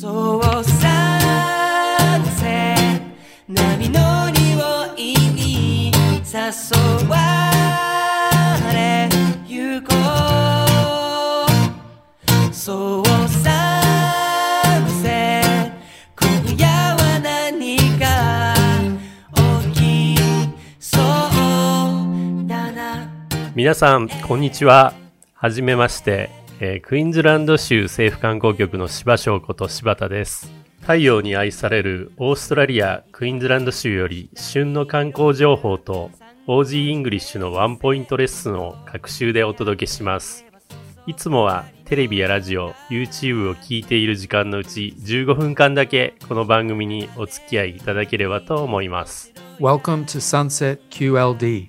[0.00, 3.02] そうさせ
[3.48, 5.90] 波の匂いに
[6.22, 6.38] 誘
[7.08, 7.16] わ
[8.72, 9.08] れ
[9.48, 9.88] ゆこ
[12.48, 13.72] うそうさ
[15.02, 15.32] せ
[16.14, 18.54] 今夜は何か
[19.74, 19.80] 起
[20.14, 20.16] き
[20.78, 23.10] そうだな
[23.56, 24.94] 皆さん、こんにちは。
[25.34, 30.50] はじめまして、えークイーンズランド州政府観光局の柴翔こと柴田です。
[30.80, 36.10] 太陽に愛されるオーストラリア・クイーンズランド州より旬の観光情報と
[36.48, 40.46] OG イングリッシュのワンポイントレッスンを各週でお届けします。
[41.06, 49.32] いつもはテレビやラジオ、YouTube を聞いている時間のうち15分間だけこの番組にお付き合いいただければと思います。
[49.60, 51.68] Welcome to Sunset QLD.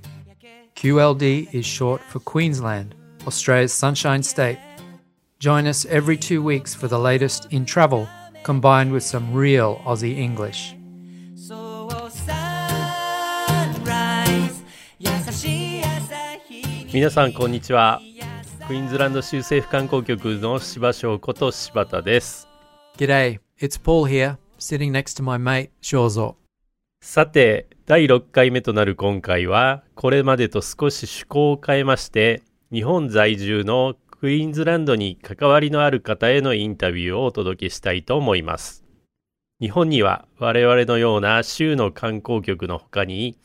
[0.73, 2.95] QLD is short for Queensland,
[3.27, 4.68] Australia's Sunshine State.
[5.41, 8.09] Join us every two weeks for the latest in travel,
[8.43, 10.75] combined with some real Aussie English.
[11.34, 12.68] そうサ
[13.79, 14.65] ンライズ
[14.99, 18.01] 優しい朝日に皆さんこんにちは。
[18.67, 22.49] クイーンズランド州政府観光局の柴翔こと柴田です。
[22.98, 26.35] G'day, it's Paul here, sitting next to my mate Shozo.
[26.99, 32.41] さて、第6回目となる今回は、これまでと少し趣向を変えまして、
[32.73, 38.84] 日本在住のクイーンズランドに関わりのある方へのインタビューをお届けしたいと思います。
[39.61, 43.37] 日本には我々のような州の観光局の他に、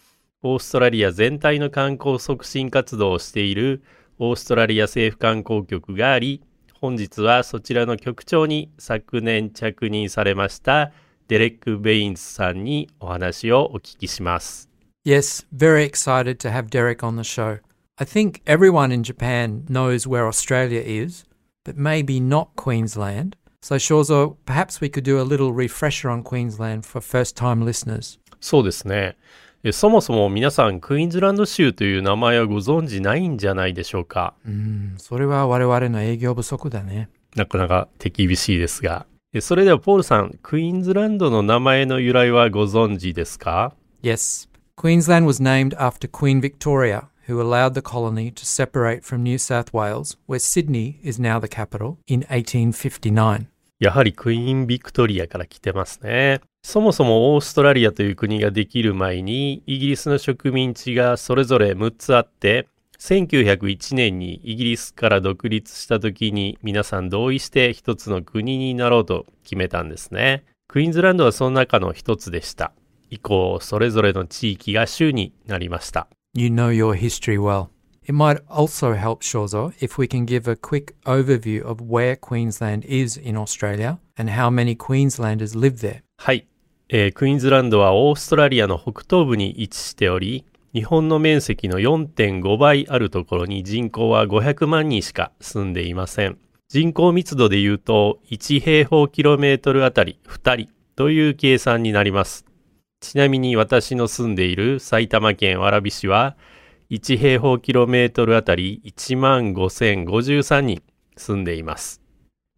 [0.42, 3.84] オーストラリア全体の観光促進活動をしている
[4.18, 6.42] オーストラリア政府観光局があり、
[6.80, 10.90] 本日はそちらの局長に昨年着任されました
[11.28, 14.68] デレック・ベインズさんにお話をお聞きします。
[15.06, 17.60] Yes, very excited to have Derek on the show.
[17.97, 21.25] I think everyone in Japan knows where Australia is,
[21.65, 23.35] but maybe not Queensland.
[23.61, 28.17] So, Shozo, perhaps we could do a little refresher on Queensland for first time listeners.
[28.39, 29.17] そうですね。
[29.63, 34.33] えそもそも皆さんクイーンズランド州という名前はご存知ないんじゃないでしょうか。
[34.45, 37.09] うん、それは我々の営業不足だね。
[37.35, 39.05] なかなか手厳しいですが。
[39.33, 44.47] えそれではポールさん、クイーンズランドの名前の由来はご存知ですか Yes,
[44.77, 49.72] Queensland was named after Queen Victoria, who allowed the colony to separate from New South
[49.72, 53.46] Wales, where Sydney is now the capital, in 1859.
[53.80, 56.40] やはりクイーンビクトリアから来てますね。
[56.62, 62.68] そもそもオーストラリアという国ができる前にイギリスの植民地がそれぞれ6つあって
[62.98, 70.44] 1901年にイギリスから独立した時に皆さん同意して一つの国になろうと決めたんですね。
[70.68, 72.72] クイーンズランドはその中の一つでした。
[73.10, 76.08] 以降それぞれの地域が州になりました。
[76.36, 77.68] You know your history well.
[78.04, 82.84] It might also help, Shozo, if we can give a quick overview of where Queensland
[82.86, 86.02] is in Australia and how many Queenslanders live there.
[86.16, 86.48] はい、
[86.88, 96.36] えークイーンズランドはオーストラリアの北東部に位置しており、日本の面積の4.5倍あるところに人口は500万人しか住んでいません。
[96.68, 102.44] 人口密度で言うと、1平方キロメートルあたり2人という計算になります。
[103.04, 106.36] ちなみに私の住んでいる埼玉県蕨市は、
[106.90, 110.82] 1平方キロメートルあたり1万5053人
[111.16, 112.00] 住んでいます。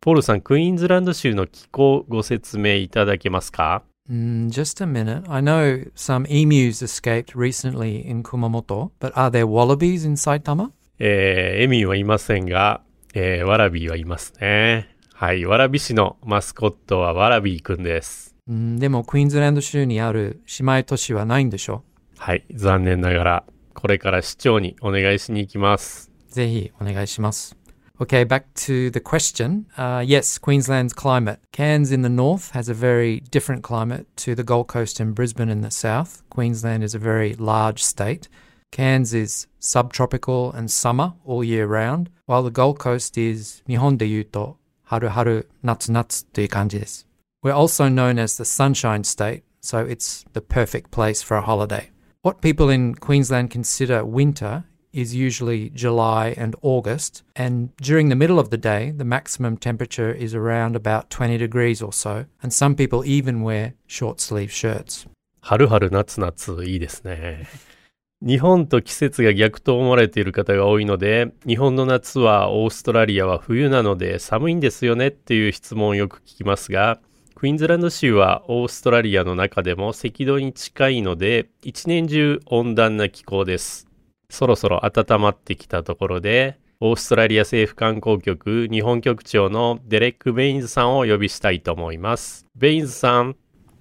[0.00, 5.28] ポールさん、クイーンズランド州の気候ご説明いただけますか？Mm, just a minute.
[5.28, 10.70] I know some emus escaped recently in Kumamoto, but are there wallabies in Saitama?
[11.00, 12.82] えーエミューはいませんが、
[13.14, 14.94] えーワラビーはいますね。
[15.12, 18.35] はい、ワラビ市のマスコットはワラビーくんです。
[18.48, 21.84] うん、でもクイーンズランド州にある姉妹都市はないんでしょ
[22.18, 26.10] はい、残念ながら、これから市長にお願いしに行きます。
[26.28, 27.56] ぜひお願いします。
[27.98, 29.64] Okay, back to the question.
[29.78, 31.40] Uh, yes, Queensland's climate.
[31.50, 35.48] Cairns in the north has a very different climate to the Gold Coast and Brisbane
[35.48, 36.22] in the south.
[36.28, 38.28] Queensland is a very large state.
[38.70, 47.05] Cairns is subtropical and summer all year round, while the Gold Coast is 日本で言うと春春夏夏という感じです。
[47.46, 51.90] We're also known as the Sunshine State, so it's the perfect place for a holiday.
[52.22, 58.40] What people in Queensland consider winter is usually July and August, and during the middle
[58.40, 62.74] of the day, the maximum temperature is around about 20 degrees or so, and some
[62.74, 65.06] people even wear short sleeve shirts.
[65.40, 67.46] 春春夏夏いいですね。
[68.22, 76.98] 日本と季節が逆と思われている方が多いので、日本の夏はオーストラリアは冬なので寒いんですよねっていう質問をよく聞きますが、
[77.36, 83.86] クイーンズランド州はオーストラリアの中でも赤道に近いので、一年中温暖な気候です。
[84.30, 92.46] そろそろ暖まってきたところで、オーストラリア政府観光局日本局長のデレック・ベインズさんをお呼びしたいと思います。
[92.56, 93.36] ベインズさん、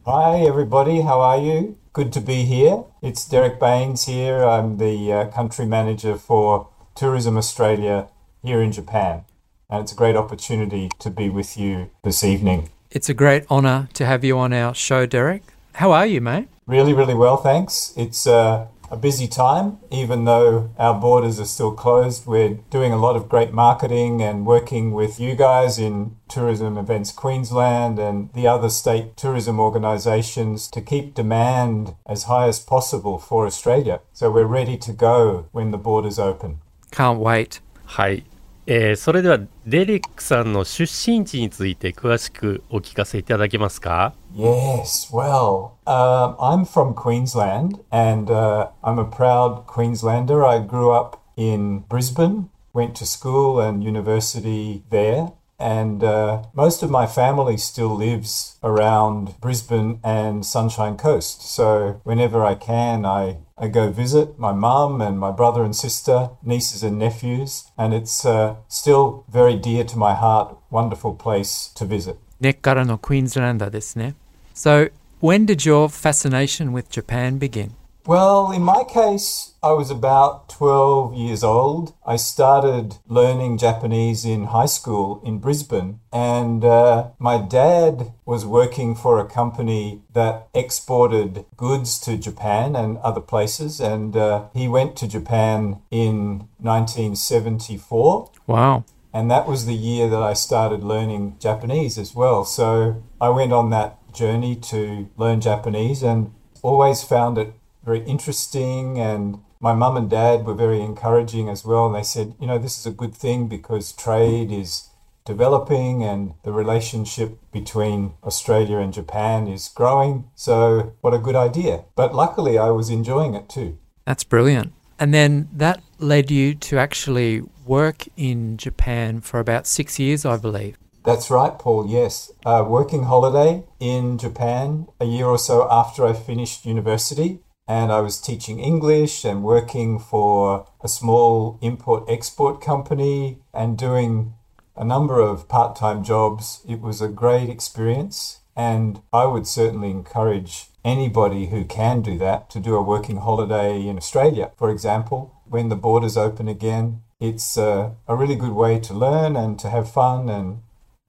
[0.05, 1.03] Hi, everybody.
[1.03, 1.77] How are you?
[1.93, 2.83] Good to be here.
[3.01, 4.43] It's Derek Baines here.
[4.43, 8.07] I'm the country manager for Tourism Australia
[8.43, 9.23] here in Japan.
[9.69, 12.67] And it's a great opportunity to be with you this evening.
[12.95, 15.43] It's a great honour to have you on our show, Derek.
[15.73, 16.47] How are you, mate?
[16.65, 17.93] Really, really well, thanks.
[17.97, 22.25] It's uh, a busy time, even though our borders are still closed.
[22.25, 27.11] We're doing a lot of great marketing and working with you guys in Tourism Events
[27.11, 33.45] Queensland and the other state tourism organisations to keep demand as high as possible for
[33.45, 33.99] Australia.
[34.13, 36.61] So we're ready to go when the borders open.
[36.91, 37.59] Can't wait.
[37.83, 38.34] はい。
[38.67, 50.43] えーそれではデレックさんの出身地について詳しくお聞かせいただけますか Yes, well, uh, I'm from Queensland and uh, I'm a proud Queenslander.
[50.43, 56.90] I grew up in Brisbane, went to school and university there, and uh, most of
[56.90, 61.42] my family still lives around Brisbane and Sunshine Coast.
[61.42, 66.30] So whenever I can, I, I go visit my mum and my brother and sister,
[66.42, 70.56] nieces and nephews, and it's uh, still very dear to my heart.
[70.70, 72.16] Wonderful place to visit.
[72.40, 74.14] 根っからの Queenslander ですね。
[74.54, 74.90] So,
[75.20, 77.72] when did your fascination with Japan begin?
[78.07, 81.95] Well, in my case, I was about 12 years old.
[82.05, 88.93] I started learning Japanese in high school in Brisbane, and uh, my dad was working
[88.93, 94.95] for a company that exported goods to Japan and other places, and uh, he went
[94.97, 98.31] to Japan in 1974.
[98.45, 98.85] Wow.
[99.11, 102.45] And that was the year that I started learning Japanese as well.
[102.45, 106.31] So I went on that journey to learn Japanese and
[106.61, 107.53] always found it
[107.85, 108.99] very interesting.
[108.99, 111.85] And my mum and dad were very encouraging as well.
[111.85, 114.89] And they said, you know, this is a good thing because trade is
[115.25, 120.29] developing and the relationship between Australia and Japan is growing.
[120.35, 121.85] So what a good idea.
[121.95, 123.77] But luckily, I was enjoying it too.
[124.05, 124.73] That's brilliant.
[124.99, 130.37] And then that led you to actually work in Japan for about six years, I
[130.37, 130.77] believe.
[131.03, 131.87] That's right, Paul.
[131.87, 132.31] Yes.
[132.45, 137.39] Uh, working holiday in Japan a year or so after I finished university.
[137.67, 144.33] And I was teaching English and working for a small import export company and doing
[144.75, 146.61] a number of part time jobs.
[146.67, 148.41] It was a great experience.
[148.55, 153.85] And I would certainly encourage anybody who can do that to do a working holiday
[153.87, 157.01] in Australia, for example, when the borders open again.
[157.19, 160.61] It's uh, a really good way to learn and to have fun and,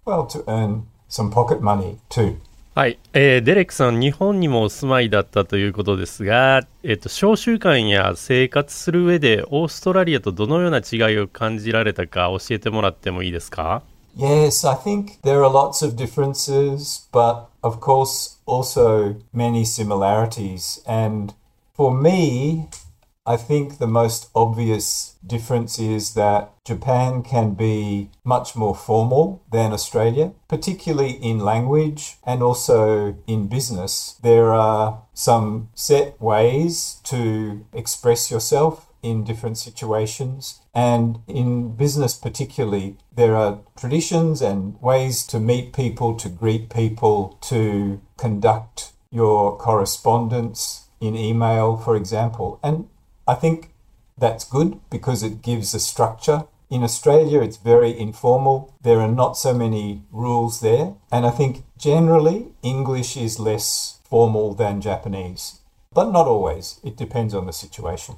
[0.04, 2.40] well, to earn some pocket money too.
[2.76, 13.82] はい、えーデレックさん、日本にもお住まいだったということですが、えっと、小習慣や生活する上で、オーストラリアとどのような違いを感じられたか教えてもらってもいいですか
[14.18, 20.86] ？Yes, I think there are lots of differences, but of course also many similarities.
[20.86, 21.32] And
[21.74, 22.68] for me,
[23.26, 29.72] I think the most obvious difference is that Japan can be much more formal than
[29.72, 34.18] Australia, particularly in language and also in business.
[34.22, 40.60] There are some set ways to express yourself in different situations.
[40.74, 47.38] And in business, particularly, there are traditions and ways to meet people, to greet people,
[47.42, 52.58] to conduct your correspondence in email, for example.
[52.62, 52.88] And
[53.26, 53.70] I think
[54.18, 56.44] that's good because it gives a structure.
[56.70, 58.74] In Australia, it's very informal.
[58.82, 60.94] There are not so many rules there.
[61.12, 65.60] And I think generally English is less formal than Japanese,
[65.92, 66.80] but not always.
[66.84, 68.16] It depends on the situation.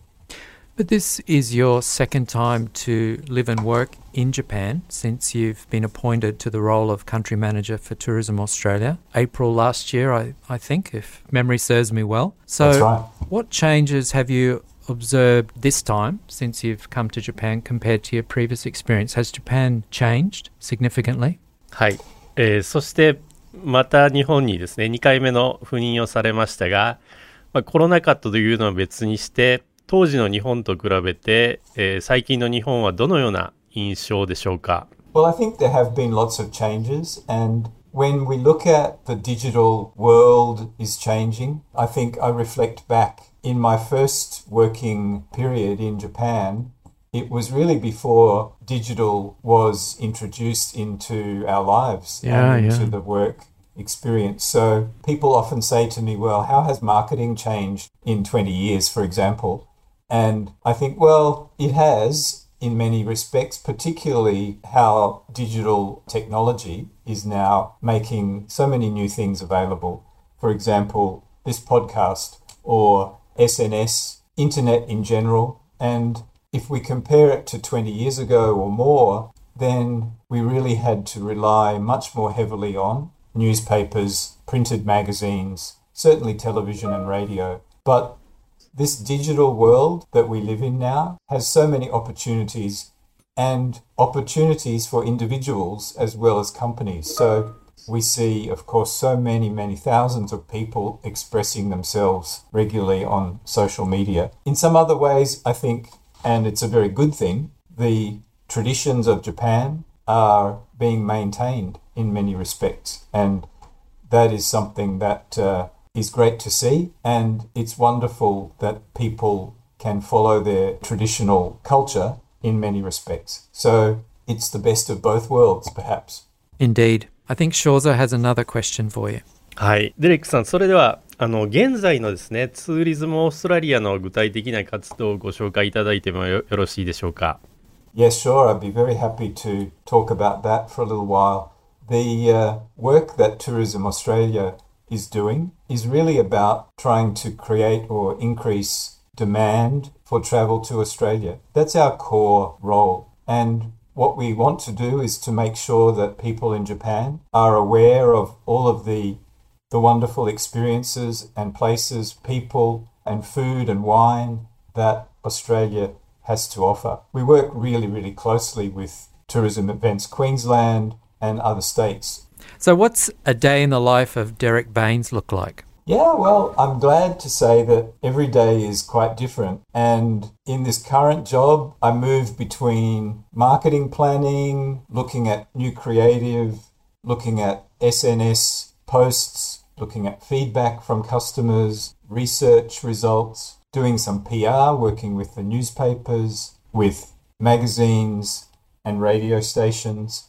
[0.77, 5.83] But this is your second time to live and work in Japan since you've been
[5.83, 8.99] appointed to the role of country manager for Tourism Australia.
[9.17, 12.37] April last year, I, I think, if memory serves me well.
[12.47, 13.05] So, That's right.
[13.29, 18.23] what changes have you observed this time since you've come to Japan compared to your
[18.23, 19.15] previous experience?
[19.15, 21.39] Has Japan changed significantly?
[21.71, 21.99] はい、
[22.37, 23.21] えーそして
[23.65, 26.99] また日本にですね2回目の赴任をされましたが、
[27.53, 39.17] まあ、コロナ禍というのは別にして当時の日本と比べて、えー最近の日本はどのような印象でしょうか Well, I think there have been lots of changes, and when we look at the
[39.17, 43.23] digital world is changing, I think I reflect back.
[43.49, 46.73] In my first working period in Japan,
[47.15, 52.91] it was really before digital was introduced into our lives Yeah, and into yeah.
[52.91, 54.45] the work experience.
[54.45, 59.03] So people often say to me, well, how has marketing changed in 20 years, for
[59.03, 59.67] example?
[60.11, 67.77] And I think, well, it has in many respects, particularly how digital technology is now
[67.81, 70.05] making so many new things available.
[70.39, 75.63] For example, this podcast or SNS, internet in general.
[75.81, 81.07] And if we compare it to 20 years ago or more, then we really had
[81.07, 87.61] to rely much more heavily on newspapers, printed magazines, certainly television and radio.
[87.85, 88.17] But
[88.75, 92.91] this digital world that we live in now has so many opportunities
[93.37, 97.15] and opportunities for individuals as well as companies.
[97.15, 97.55] So
[97.89, 103.87] we see, of course, so many, many thousands of people expressing themselves regularly on social
[103.87, 104.31] media.
[104.45, 105.89] In some other ways, I think,
[106.25, 108.19] and it's a very good thing, the
[108.49, 113.07] traditions of Japan are being maintained in many respects.
[113.13, 113.47] And
[114.11, 116.93] that is something that uh, is great to see.
[117.05, 123.49] And it's wonderful that people can follow their traditional culture in many respects.
[123.53, 126.25] So it's the best of both worlds, perhaps.
[126.59, 127.09] Indeed.
[127.29, 129.21] I think Shozo has another question for you.
[129.57, 129.93] はい。
[129.99, 137.39] デレックさん、それでは、あの、現在のですね、ツーリズムオーストラリアの具体的な活動をご紹介いただいてもよろしいでしょうか。
[137.95, 138.49] Yes, sure.
[138.49, 141.51] I'd be very happy to talk about that for a little while.
[141.91, 144.55] The uh, work that Tourism Australia
[144.91, 151.39] is doing is really about trying to create or increase demand for travel to Australia.
[151.53, 153.09] That's our core role.
[153.27, 157.57] And what we want to do is to make sure that people in Japan are
[157.57, 159.17] aware of all of the
[159.71, 165.91] the wonderful experiences and places, people and food and wine that Australia
[166.23, 167.01] has to offer.
[167.13, 172.27] We work really, really closely with Tourism Events Queensland and other states.
[172.57, 175.65] So, what's a day in the life of Derek Baines look like?
[175.89, 179.63] Yeah, well, I'm glad to say that every day is quite different.
[179.73, 186.59] And in this current job, I move between marketing planning, looking at new creative,
[187.03, 195.15] looking at SNS posts, looking at feedback from customers, research results, doing some PR, working
[195.15, 198.49] with the newspapers, with magazines
[198.85, 200.29] and radio stations.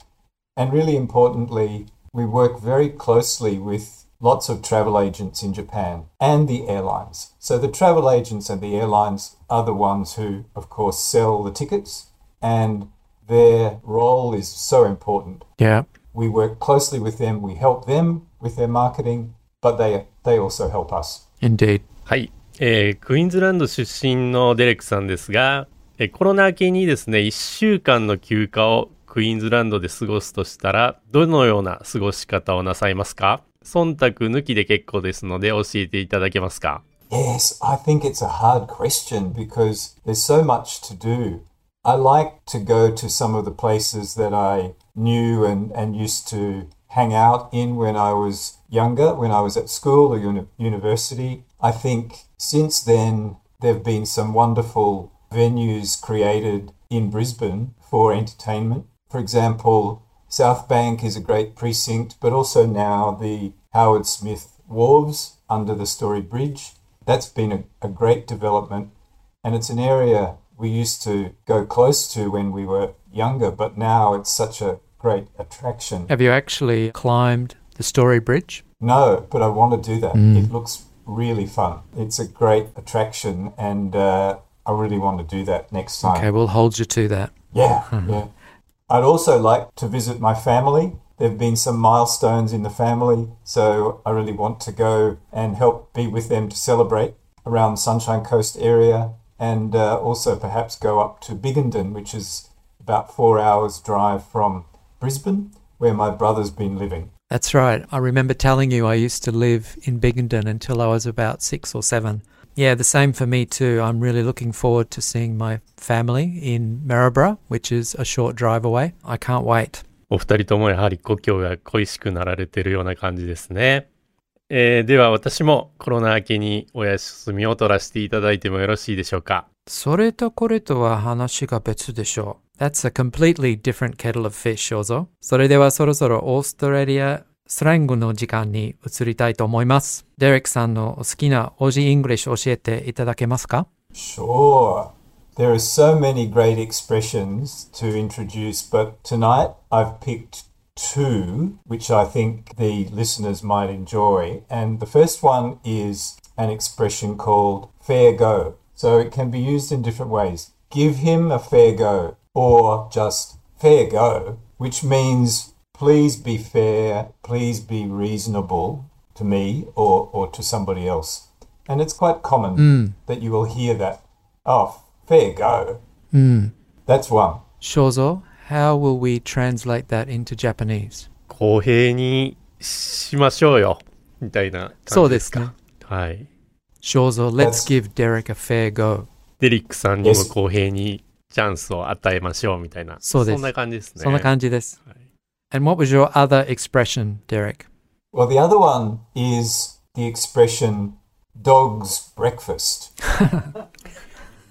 [0.56, 6.49] And really importantly, we work very closely with lots of travel agents in Japan and
[6.49, 7.33] the airlines.
[7.38, 11.52] So the travel agents and the airlines are the ones who, of course, sell the
[11.52, 12.09] tickets,
[12.40, 12.88] and
[13.28, 15.45] their role is so important.
[15.59, 15.85] Yeah.
[16.12, 20.69] We work closely with them, we help them with their marketing, but they, they also
[20.69, 21.28] help us.
[21.40, 21.83] Indeed.
[22.04, 25.66] はい、えークイーンズランド出身のデレックさんですが、
[25.99, 41.43] えーコロナ明けにですね、1週間の休暇をクイーンズランドで過ごすとしたら、どのような過ごし方をなさいますか 忖度抜きで結構ですので教えていただけますか Yes, I think it's a hard question because there's so much to do.
[41.85, 46.28] I like to go to some of the places that I knew and, and used
[46.31, 50.47] to hang out in when I was younger, when I was at school or uni-
[50.57, 51.45] university.
[51.61, 58.87] I think since then, there have been some wonderful venues created in Brisbane for entertainment.
[59.11, 65.36] For example, South Bank is a great precinct, but also now the Howard Smith Wharves
[65.50, 66.72] under the Story Bridge.
[67.06, 68.90] That's been a, a great development,
[69.44, 73.78] and it's an area we used to go close to when we were younger, but
[73.78, 76.08] now it's such a great attraction.
[76.10, 78.64] Have you actually climbed the Story Bridge?
[78.82, 80.16] No, but I want to do that.
[80.16, 81.80] It looks really fun.
[81.98, 86.18] It's a great attraction, and uh, I really want to do that next time.
[86.18, 87.32] Okay, we'll hold you to that.
[87.54, 88.28] Yeah, yeah.
[88.90, 90.94] I'd also like to visit my family.
[91.20, 95.58] There have been some milestones in the family, so I really want to go and
[95.58, 97.14] help be with them to celebrate
[97.46, 102.50] around the Sunshine Coast area and uh, also perhaps go up to Biggenden, which is
[102.80, 104.64] about four hours' drive from
[105.02, 107.12] Brisbane, where my brother's been living.
[107.30, 107.86] That's right.
[107.92, 111.76] I remember telling you I used to live in Biggenden until I was about six
[111.76, 112.22] or seven.
[112.56, 113.82] Yeah, the same for me too.
[113.82, 118.64] I'm really looking forward to seeing my family in Maryborough, which is a short drive
[118.64, 118.94] away.
[119.04, 119.84] I can't wait.
[120.10, 123.89] お二人ともやはり故郷が恋しくなられているような感じですね。
[124.50, 129.48] えーでは私もコロナ明けにお休みを取らせていただいてもよろしいでしょうか？
[129.68, 132.63] それとこれとは話が別でしょう。
[132.63, 135.08] That's a completely different kettle of fish, どうぞ。
[135.22, 140.08] それではそろそろオーストラリアスラングの時間に移りたいと思います。
[140.18, 144.89] デレックさんのお好きなオージーイングリッシュ教えていただけますか？Sure.
[145.39, 150.43] There are so many great expressions to introduce, but tonight I've picked
[150.75, 154.43] two which I think the listeners might enjoy.
[154.50, 158.55] And the first one is an expression called fair go.
[158.75, 160.51] So it can be used in different ways.
[160.69, 167.62] give him a fair go, or just fair go, which means please be fair, please
[167.62, 171.29] be reasonable to me or, or to somebody else.
[171.69, 172.93] And it's quite common mm.
[173.05, 174.03] that you will hear that,
[174.46, 175.81] oh, fair go.
[176.87, 177.40] That's one.
[177.61, 181.11] Shozo, how will we translate that into Japanese?
[181.28, 183.78] 公平にしましょうよ。
[184.21, 184.95] みたいな感じですか。
[184.95, 185.49] そうですね
[185.85, 186.26] はい。
[186.83, 189.07] Shozo, let's That's- give Derek a fair go.
[189.40, 190.33] デリックさんにも Yes.
[190.33, 191.02] 公平に
[191.33, 192.97] チャンスを与えましょうみたいな。
[193.00, 194.02] そうですそんな感じですね。
[194.02, 194.81] そんな感じです。
[194.87, 194.97] はい
[195.50, 197.66] And what was your other expression, Derek?
[198.12, 200.95] Well, the other one is the expression
[201.40, 202.93] dog's breakfast.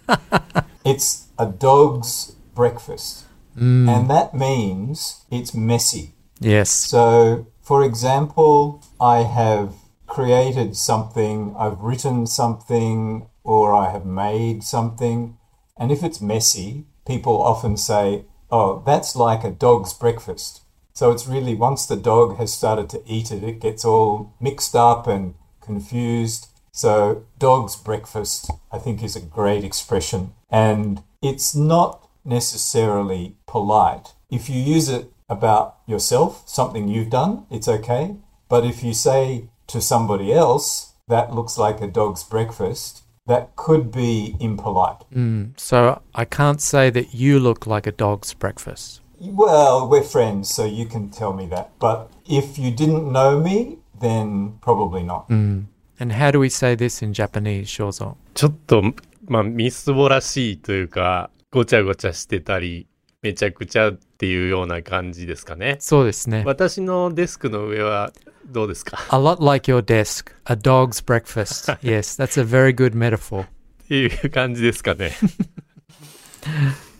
[0.84, 3.26] it's a dog's breakfast.
[3.56, 3.88] Mm.
[3.88, 6.14] And that means it's messy.
[6.40, 6.70] Yes.
[6.70, 9.74] So, for example, I have
[10.06, 15.36] created something, I've written something, or I have made something,
[15.76, 20.62] and if it's messy, people often say, Oh, that's like a dog's breakfast.
[20.94, 24.74] So it's really once the dog has started to eat it, it gets all mixed
[24.74, 26.48] up and confused.
[26.78, 30.32] So, dog's breakfast, I think, is a great expression.
[30.48, 34.14] And it's not necessarily polite.
[34.30, 38.14] If you use it about yourself, something you've done, it's okay.
[38.48, 43.90] But if you say to somebody else, that looks like a dog's breakfast, that could
[43.90, 45.02] be impolite.
[45.12, 45.46] Hmm.
[45.56, 49.00] So I can't say that you look like a dog's breakfast.
[49.18, 51.76] Well, we're friends, so you can tell me that.
[51.80, 55.26] But if you didn't know me, then probably not.
[55.26, 55.62] Hmm.
[55.99, 58.15] And how do we say this in Japanese, Shozo?
[58.33, 58.81] ちょっと、
[59.27, 62.87] まあ、みすぼらしいというか、ごちゃごちゃしてたり、
[63.21, 65.77] めちゃくちゃっていうような感じですかね。
[65.79, 66.43] そうですね。
[66.45, 68.11] 私のデスクの上は
[68.45, 71.71] どうですか A lot like your desk, a dog's breakfast.
[71.81, 73.43] yes, that's a very good metaphor.
[73.43, 73.47] っ
[73.87, 75.11] ていう感じですかね。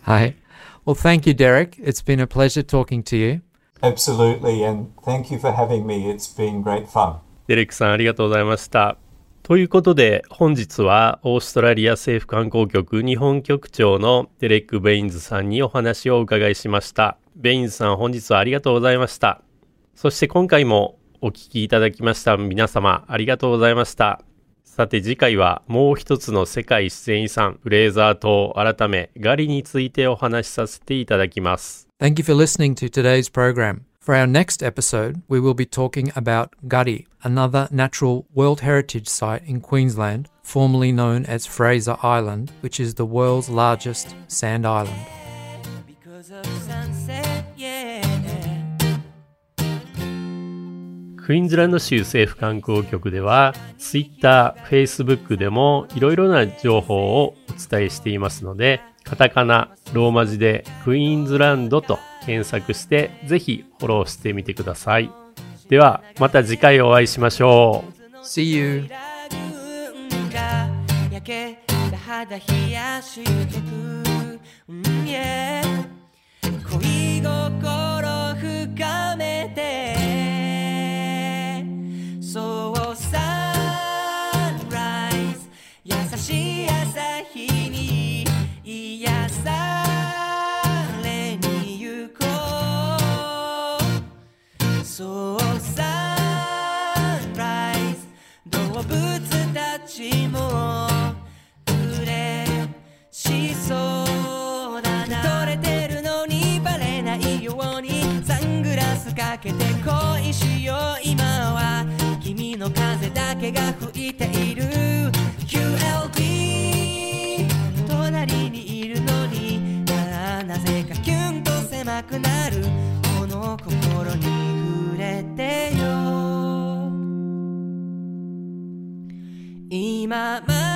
[0.04, 0.36] Hi.
[0.86, 1.78] Well, thank you, Derek.
[1.80, 3.42] It's been a pleasure talking to you.
[3.82, 6.10] Absolutely, and thank you for having me.
[6.10, 7.20] It's been great fun.
[7.49, 8.99] デレックさんありがとうございました。
[9.43, 17.17] ということで本日はオーストラリア政府観光局日本局長のデレック・ベインズさんにお話をお伺いしました。
[17.35, 19.41] ベインズさん本日はありがとうございました。
[19.95, 24.21] そして今回もお聞きいただきました皆様ありがとうございました。
[24.63, 31.89] さて次回はもう一つの世界自然遺産フレーザー島改めガリについてお話しさせていただきます。
[31.99, 33.88] Thank you for listening to today's program.
[34.08, 39.44] For our next episode, we will be talking about Gari, another natural World Heritage Site
[39.46, 45.00] in Queensland, formerly known as Fraser Island, which is the world's largest sand island.
[45.88, 48.04] Because of sunset, yeah.
[51.26, 61.98] クイーンズランド州政府観光局では Twitter、Facebook でもいろいろな情報をお伝えしていますのでカタカナ、ローマ字でクイーンズランドと
[62.29, 65.11] 検索してぜひフォローしてみてください。
[65.71, 68.17] ではまた次回お会いしましょう。
[68.19, 68.85] See you.
[72.09, 73.65] 肌冷やしとく、
[74.69, 75.63] うん yeah
[76.71, 77.98] 恋心
[94.99, 96.17] そうサ
[97.33, 98.09] ンライズ
[98.47, 98.85] 動物
[99.55, 100.89] たちも
[102.03, 102.03] 嬉
[103.13, 103.75] しそ
[104.77, 105.47] うだな。
[105.47, 110.77] 取れてるのにバレないようにサングラスかけて恋しよう。
[111.05, 111.87] 今は
[112.21, 114.65] 君の風だけが吹いている。
[115.47, 116.28] QLB
[130.09, 130.68] my mind.